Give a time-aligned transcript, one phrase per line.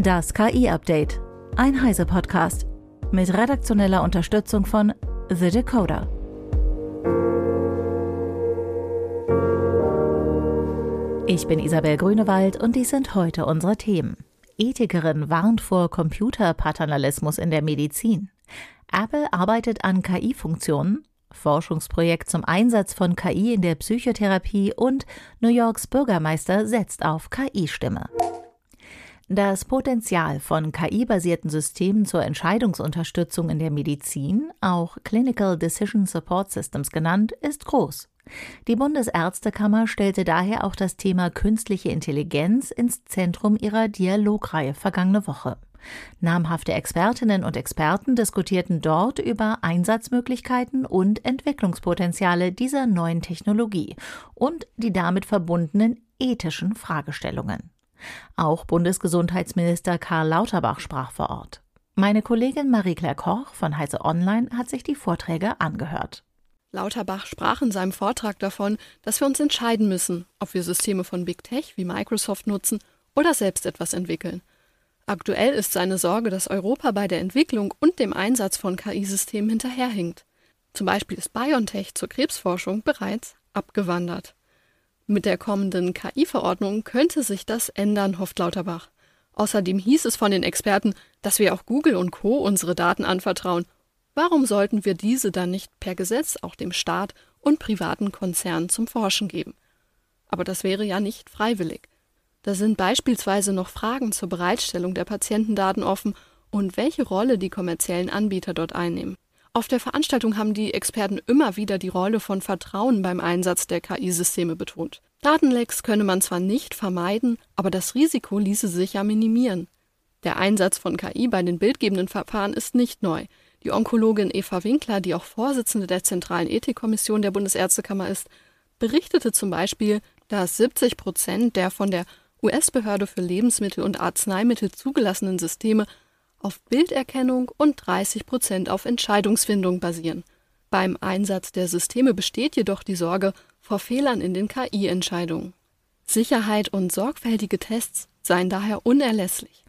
[0.00, 1.20] Das KI-Update.
[1.56, 2.68] Ein Heise-Podcast.
[3.10, 4.94] Mit redaktioneller Unterstützung von
[5.28, 6.06] The Decoder.
[11.26, 14.16] Ich bin Isabel Grünewald und dies sind heute unsere Themen.
[14.56, 18.30] Ethikerin warnt vor Computerpaternalismus in der Medizin.
[18.92, 21.02] Apple arbeitet an KI-Funktionen.
[21.32, 25.06] Forschungsprojekt zum Einsatz von KI in der Psychotherapie und
[25.40, 28.08] New Yorks Bürgermeister setzt auf KI-Stimme.
[29.30, 36.90] Das Potenzial von KI-basierten Systemen zur Entscheidungsunterstützung in der Medizin, auch Clinical Decision Support Systems
[36.90, 38.08] genannt, ist groß.
[38.68, 45.58] Die Bundesärztekammer stellte daher auch das Thema künstliche Intelligenz ins Zentrum ihrer Dialogreihe vergangene Woche.
[46.20, 53.94] Namhafte Expertinnen und Experten diskutierten dort über Einsatzmöglichkeiten und Entwicklungspotenziale dieser neuen Technologie
[54.34, 57.70] und die damit verbundenen ethischen Fragestellungen.
[58.36, 61.62] Auch Bundesgesundheitsminister Karl Lauterbach sprach vor Ort.
[61.94, 66.22] Meine Kollegin Marie-Claire Koch von Heise Online hat sich die Vorträge angehört.
[66.70, 71.24] Lauterbach sprach in seinem Vortrag davon, dass wir uns entscheiden müssen, ob wir Systeme von
[71.24, 72.78] Big Tech wie Microsoft nutzen
[73.16, 74.42] oder selbst etwas entwickeln.
[75.06, 80.26] Aktuell ist seine Sorge, dass Europa bei der Entwicklung und dem Einsatz von KI-Systemen hinterherhinkt.
[80.74, 84.34] Zum Beispiel ist BioNTech zur Krebsforschung bereits abgewandert.
[85.10, 88.90] Mit der kommenden KI-Verordnung könnte sich das ändern, hofft Lauterbach.
[89.32, 90.92] Außerdem hieß es von den Experten,
[91.22, 92.36] dass wir auch Google und Co.
[92.36, 93.64] unsere Daten anvertrauen.
[94.14, 98.86] Warum sollten wir diese dann nicht per Gesetz auch dem Staat und privaten Konzernen zum
[98.86, 99.54] Forschen geben?
[100.28, 101.88] Aber das wäre ja nicht freiwillig.
[102.42, 106.12] Da sind beispielsweise noch Fragen zur Bereitstellung der Patientendaten offen
[106.50, 109.16] und welche Rolle die kommerziellen Anbieter dort einnehmen.
[109.52, 113.80] Auf der Veranstaltung haben die Experten immer wieder die Rolle von Vertrauen beim Einsatz der
[113.80, 115.02] KI-Systeme betont.
[115.22, 119.68] Datenlecks könne man zwar nicht vermeiden, aber das Risiko ließe sich ja minimieren.
[120.24, 123.26] Der Einsatz von KI bei den bildgebenden Verfahren ist nicht neu.
[123.64, 128.28] Die Onkologin Eva Winkler, die auch Vorsitzende der Zentralen Ethikkommission der Bundesärztekammer ist,
[128.78, 132.04] berichtete zum Beispiel, dass 70 Prozent der von der
[132.42, 135.86] US-Behörde für Lebensmittel und Arzneimittel zugelassenen Systeme
[136.38, 140.24] auf Bilderkennung und 30 Prozent auf Entscheidungsfindung basieren.
[140.70, 145.54] Beim Einsatz der Systeme besteht jedoch die Sorge vor Fehlern in den KI-Entscheidungen.
[146.06, 149.64] Sicherheit und sorgfältige Tests seien daher unerlässlich.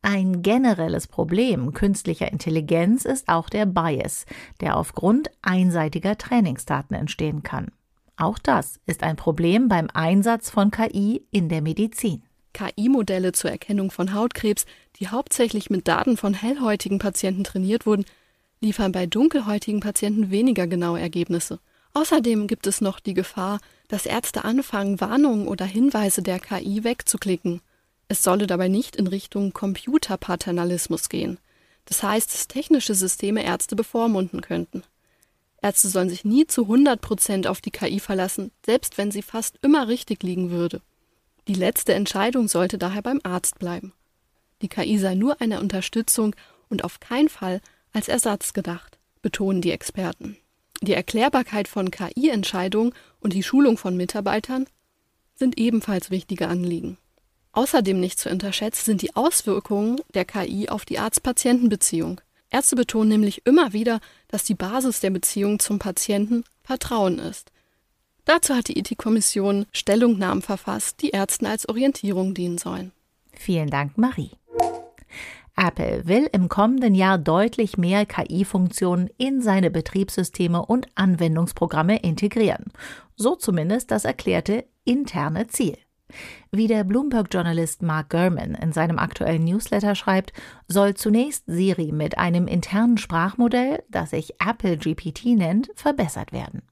[0.00, 4.26] Ein generelles Problem künstlicher Intelligenz ist auch der Bias,
[4.60, 7.70] der aufgrund einseitiger Trainingsdaten entstehen kann.
[8.16, 12.24] Auch das ist ein Problem beim Einsatz von KI in der Medizin.
[12.52, 14.66] KI-Modelle zur Erkennung von Hautkrebs,
[14.98, 18.04] die hauptsächlich mit Daten von hellhäutigen Patienten trainiert wurden,
[18.60, 21.58] liefern bei dunkelhäutigen Patienten weniger genaue Ergebnisse.
[21.94, 27.60] Außerdem gibt es noch die Gefahr, dass Ärzte anfangen, Warnungen oder Hinweise der KI wegzuklicken.
[28.08, 31.38] Es solle dabei nicht in Richtung Computerpaternalismus gehen.
[31.84, 34.84] Das heißt, dass technische Systeme Ärzte bevormunden könnten.
[35.60, 39.58] Ärzte sollen sich nie zu 100 Prozent auf die KI verlassen, selbst wenn sie fast
[39.62, 40.80] immer richtig liegen würde.
[41.48, 43.92] Die letzte Entscheidung sollte daher beim Arzt bleiben.
[44.62, 46.36] Die KI sei nur eine Unterstützung
[46.68, 47.60] und auf keinen Fall
[47.92, 50.36] als Ersatz gedacht, betonen die Experten.
[50.82, 54.66] Die Erklärbarkeit von KI-Entscheidungen und die Schulung von Mitarbeitern
[55.34, 56.98] sind ebenfalls wichtige Anliegen.
[57.52, 62.20] Außerdem nicht zu unterschätzen sind die Auswirkungen der KI auf die Arzt-Patienten-Beziehung.
[62.50, 67.51] Ärzte betonen nämlich immer wieder, dass die Basis der Beziehung zum Patienten Vertrauen ist.
[68.24, 72.92] Dazu hat die Ethikkommission Stellungnahmen verfasst, die Ärzten als Orientierung dienen sollen.
[73.32, 74.30] Vielen Dank, Marie.
[75.56, 82.72] Apple will im kommenden Jahr deutlich mehr KI-Funktionen in seine Betriebssysteme und Anwendungsprogramme integrieren.
[83.16, 85.76] So zumindest das erklärte interne Ziel.
[86.50, 90.32] Wie der Bloomberg-Journalist Mark Gurman in seinem aktuellen Newsletter schreibt,
[90.68, 96.62] soll zunächst Siri mit einem internen Sprachmodell, das sich Apple GPT nennt, verbessert werden.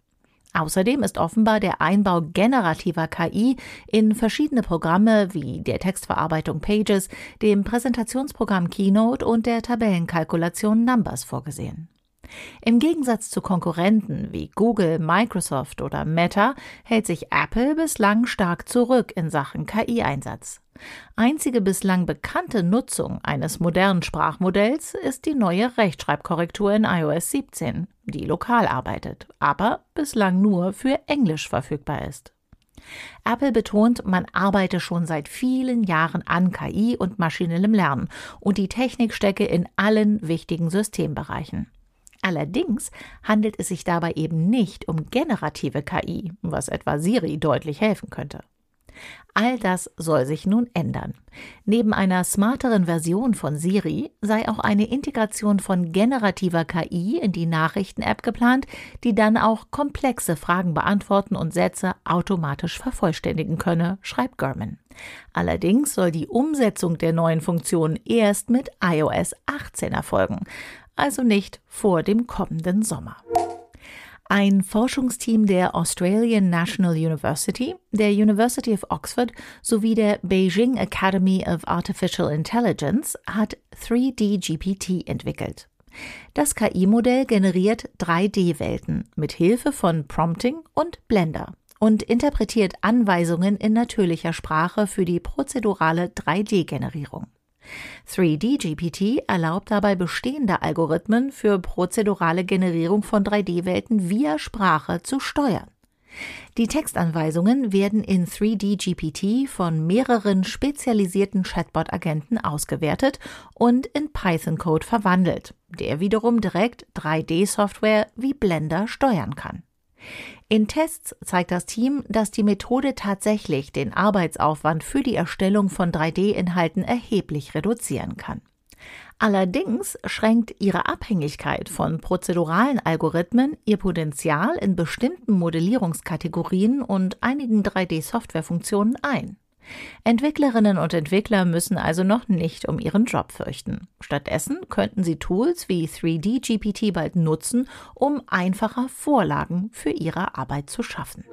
[0.52, 3.56] Außerdem ist offenbar der Einbau generativer KI
[3.86, 7.08] in verschiedene Programme wie der Textverarbeitung Pages,
[7.40, 11.88] dem Präsentationsprogramm Keynote und der Tabellenkalkulation Numbers vorgesehen.
[12.62, 16.54] Im Gegensatz zu Konkurrenten wie Google, Microsoft oder Meta
[16.84, 20.60] hält sich Apple bislang stark zurück in Sachen KI-Einsatz.
[21.16, 28.24] Einzige bislang bekannte Nutzung eines modernen Sprachmodells ist die neue Rechtschreibkorrektur in iOS 17, die
[28.24, 32.32] lokal arbeitet, aber bislang nur für Englisch verfügbar ist.
[33.24, 38.08] Apple betont, man arbeite schon seit vielen Jahren an KI und maschinellem Lernen
[38.40, 41.70] und die Technik stecke in allen wichtigen Systembereichen.
[42.22, 42.90] Allerdings
[43.22, 48.40] handelt es sich dabei eben nicht um generative KI, was etwa Siri deutlich helfen könnte.
[49.34, 51.14] All das soll sich nun ändern.
[51.64, 57.46] Neben einer smarteren Version von Siri sei auch eine Integration von generativer KI in die
[57.46, 58.66] Nachrichten-App geplant,
[59.04, 64.78] die dann auch komplexe Fragen beantworten und Sätze automatisch vervollständigen könne, schreibt Gurman.
[65.32, 70.40] Allerdings soll die Umsetzung der neuen Funktion erst mit iOS 18 erfolgen,
[70.96, 73.16] also nicht vor dem kommenden Sommer.
[74.32, 81.66] Ein Forschungsteam der Australian National University, der University of Oxford sowie der Beijing Academy of
[81.66, 85.68] Artificial Intelligence hat 3D-GPT entwickelt.
[86.34, 94.32] Das KI-Modell generiert 3D-Welten mit Hilfe von Prompting und Blender und interpretiert Anweisungen in natürlicher
[94.32, 97.26] Sprache für die prozedurale 3D-Generierung.
[98.08, 105.70] 3D-GPT erlaubt dabei bestehende Algorithmen für prozedurale Generierung von 3D-Welten via Sprache zu steuern.
[106.58, 113.20] Die Textanweisungen werden in 3D-GPT von mehreren spezialisierten Chatbot-Agenten ausgewertet
[113.54, 119.62] und in Python-Code verwandelt, der wiederum direkt 3D-Software wie Blender steuern kann.
[120.52, 125.92] In Tests zeigt das Team, dass die Methode tatsächlich den Arbeitsaufwand für die Erstellung von
[125.92, 128.42] 3D-Inhalten erheblich reduzieren kann.
[129.20, 138.96] Allerdings schränkt ihre Abhängigkeit von prozeduralen Algorithmen ihr Potenzial in bestimmten Modellierungskategorien und einigen 3D-Softwarefunktionen
[139.02, 139.36] ein.
[140.04, 143.88] Entwicklerinnen und Entwickler müssen also noch nicht um ihren Job fürchten.
[144.00, 150.82] Stattdessen könnten sie Tools wie 3D-GPT bald nutzen, um einfacher Vorlagen für ihre Arbeit zu
[150.82, 151.24] schaffen.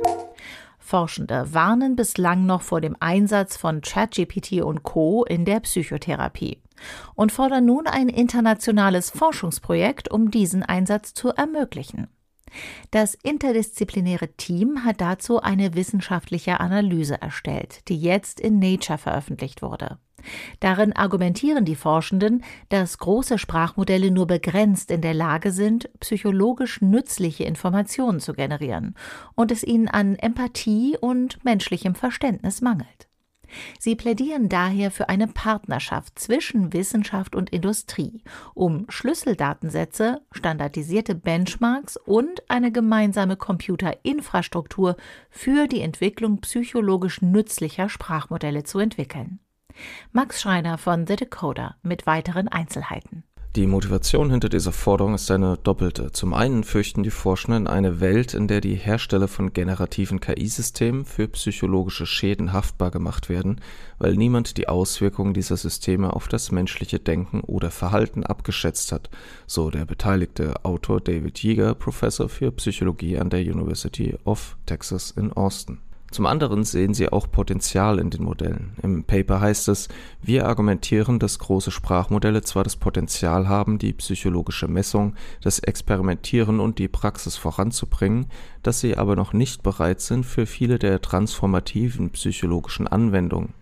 [0.79, 5.25] Forschende warnen bislang noch vor dem Einsatz von ChatGPT und Co.
[5.25, 6.61] in der Psychotherapie
[7.15, 12.07] und fordern nun ein internationales Forschungsprojekt, um diesen Einsatz zu ermöglichen.
[12.91, 19.97] Das interdisziplinäre Team hat dazu eine wissenschaftliche Analyse erstellt, die jetzt in Nature veröffentlicht wurde.
[20.59, 27.43] Darin argumentieren die Forschenden, dass große Sprachmodelle nur begrenzt in der Lage sind, psychologisch nützliche
[27.43, 28.95] Informationen zu generieren
[29.35, 33.06] und es ihnen an Empathie und menschlichem Verständnis mangelt.
[33.79, 38.23] Sie plädieren daher für eine Partnerschaft zwischen Wissenschaft und Industrie,
[38.53, 44.97] um Schlüsseldatensätze, standardisierte Benchmarks und eine gemeinsame Computerinfrastruktur
[45.29, 49.39] für die Entwicklung psychologisch nützlicher Sprachmodelle zu entwickeln.
[50.11, 53.23] Max Schreiner von The Decoder mit weiteren Einzelheiten.
[53.55, 56.11] Die Motivation hinter dieser Forderung ist eine doppelte.
[56.11, 61.27] Zum einen fürchten die Forschenden eine Welt, in der die Hersteller von generativen KI-Systemen für
[61.29, 63.59] psychologische Schäden haftbar gemacht werden,
[63.97, 69.09] weil niemand die Auswirkungen dieser Systeme auf das menschliche Denken oder Verhalten abgeschätzt hat,
[69.47, 75.33] so der beteiligte Autor David Yeager, Professor für Psychologie an der University of Texas in
[75.33, 75.79] Austin.
[76.11, 78.73] Zum anderen sehen sie auch Potenzial in den Modellen.
[78.81, 79.89] Im Paper heißt es,
[80.21, 86.79] wir argumentieren, dass große Sprachmodelle zwar das Potenzial haben, die psychologische Messung, das Experimentieren und
[86.79, 88.27] die Praxis voranzubringen,
[88.63, 93.53] dass sie aber noch nicht bereit sind für viele der transformativen psychologischen Anwendungen.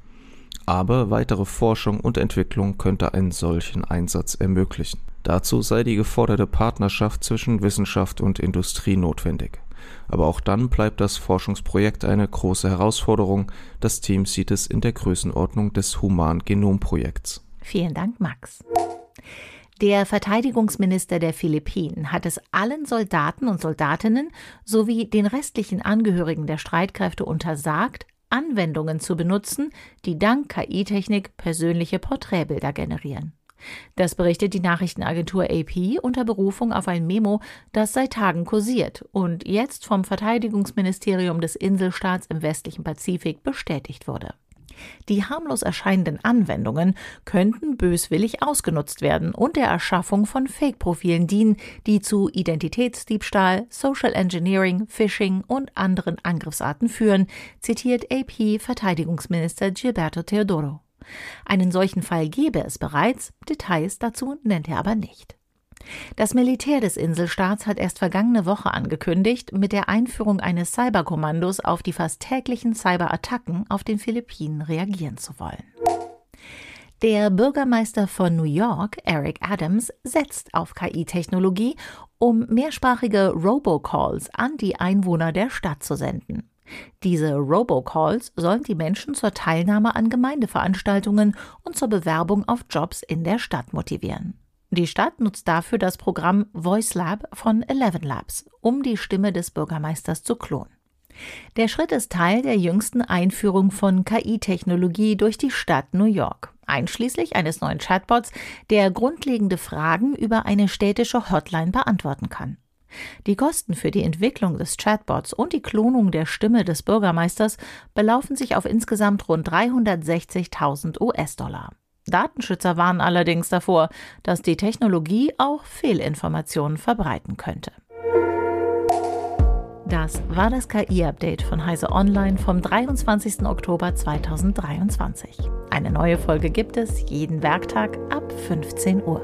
[0.67, 4.99] Aber weitere Forschung und Entwicklung könnte einen solchen Einsatz ermöglichen.
[5.23, 9.59] Dazu sei die geforderte Partnerschaft zwischen Wissenschaft und Industrie notwendig.
[10.07, 13.51] Aber auch dann bleibt das Forschungsprojekt eine große Herausforderung.
[13.79, 17.45] Das Team sieht es in der Größenordnung des Human-Genom-Projekts.
[17.61, 18.63] Vielen Dank, Max.
[19.81, 24.29] Der Verteidigungsminister der Philippinen hat es allen Soldaten und Soldatinnen
[24.63, 29.71] sowie den restlichen Angehörigen der Streitkräfte untersagt, Anwendungen zu benutzen,
[30.05, 33.33] die dank KI-Technik persönliche Porträtbilder generieren.
[33.95, 39.47] Das berichtet die Nachrichtenagentur AP unter Berufung auf ein Memo, das seit Tagen kursiert und
[39.47, 44.33] jetzt vom Verteidigungsministerium des Inselstaats im westlichen Pazifik bestätigt wurde.
[45.09, 51.57] Die harmlos erscheinenden Anwendungen könnten böswillig ausgenutzt werden und der Erschaffung von Fake-Profilen dienen,
[51.87, 57.27] die zu Identitätsdiebstahl, Social Engineering, Phishing und anderen Angriffsarten führen,
[57.59, 60.81] zitiert AP-Verteidigungsminister Gilberto Teodoro.
[61.45, 65.35] Einen solchen Fall gebe es bereits, Details dazu nennt er aber nicht.
[66.15, 71.83] Das Militär des Inselstaats hat erst vergangene Woche angekündigt, mit der Einführung eines Cyberkommandos auf
[71.83, 75.63] die fast täglichen Cyberattacken auf den Philippinen reagieren zu wollen.
[77.01, 81.75] Der Bürgermeister von New York, Eric Adams, setzt auf KI-Technologie,
[82.17, 86.49] um mehrsprachige Robocalls an die Einwohner der Stadt zu senden.
[87.03, 93.23] Diese Robocalls sollen die Menschen zur Teilnahme an Gemeindeveranstaltungen und zur Bewerbung auf Jobs in
[93.23, 94.39] der Stadt motivieren.
[94.71, 99.51] Die Stadt nutzt dafür das Programm Voice Lab von Eleven Labs, um die Stimme des
[99.51, 100.75] Bürgermeisters zu klonen.
[101.55, 107.35] Der Schritt ist Teil der jüngsten Einführung von KI-Technologie durch die Stadt New York, einschließlich
[107.35, 108.31] eines neuen Chatbots,
[108.69, 112.57] der grundlegende Fragen über eine städtische Hotline beantworten kann.
[113.27, 117.57] Die Kosten für die Entwicklung des Chatbots und die Klonung der Stimme des Bürgermeisters
[117.93, 121.71] belaufen sich auf insgesamt rund 360.000 US-Dollar.
[122.07, 123.89] Datenschützer warnen allerdings davor,
[124.23, 127.71] dass die Technologie auch Fehlinformationen verbreiten könnte.
[129.87, 133.45] Das war das KI-Update von Heise Online vom 23.
[133.45, 135.37] Oktober 2023.
[135.69, 139.21] Eine neue Folge gibt es jeden Werktag ab 15 Uhr.